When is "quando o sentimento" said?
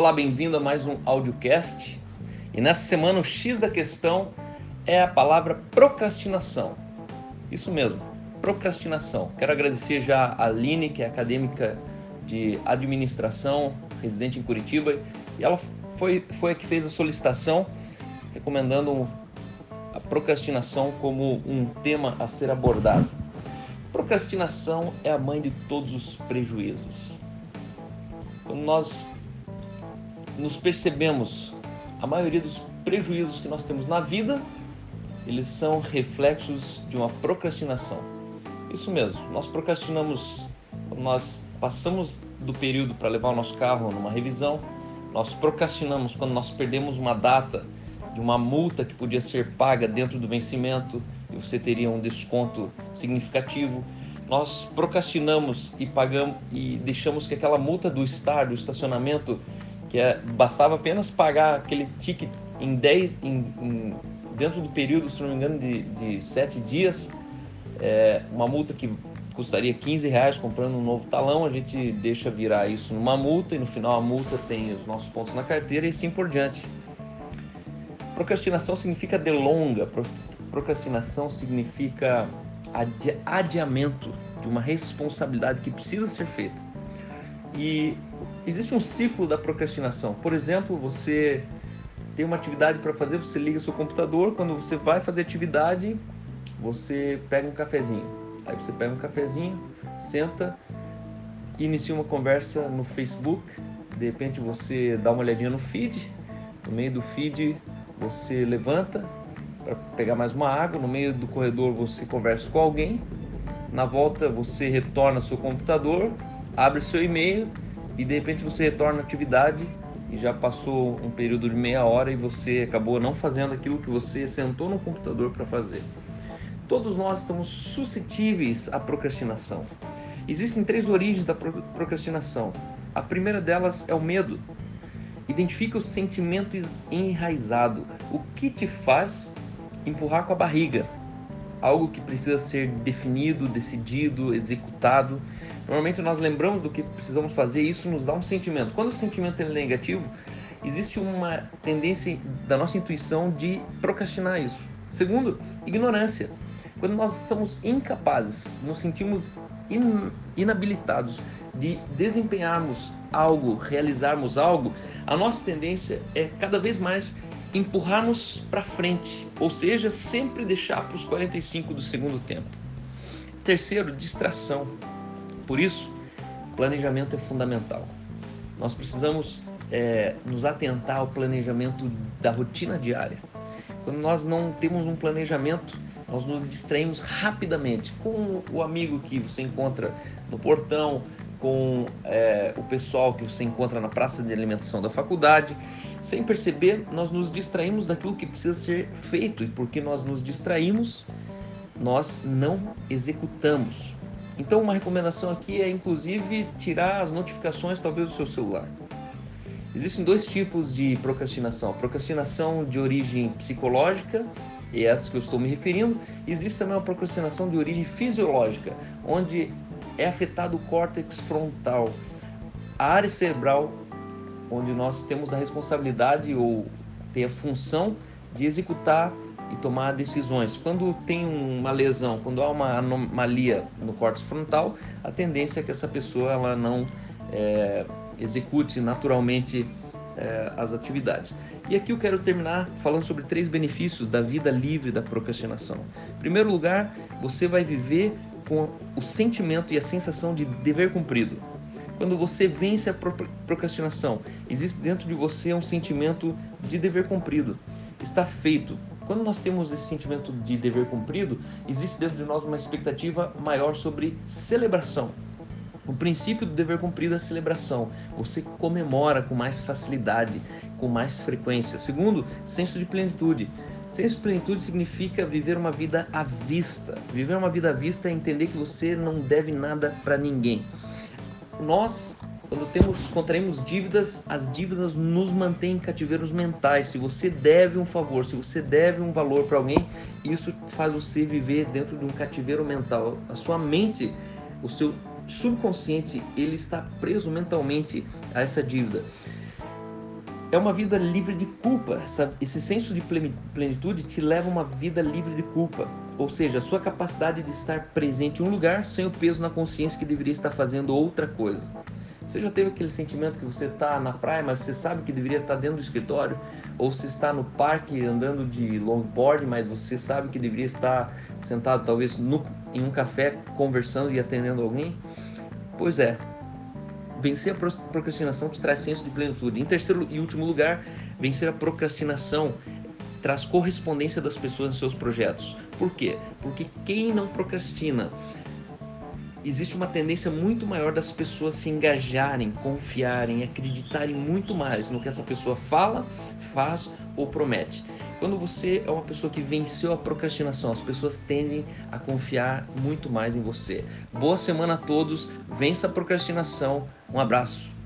148.74-149.40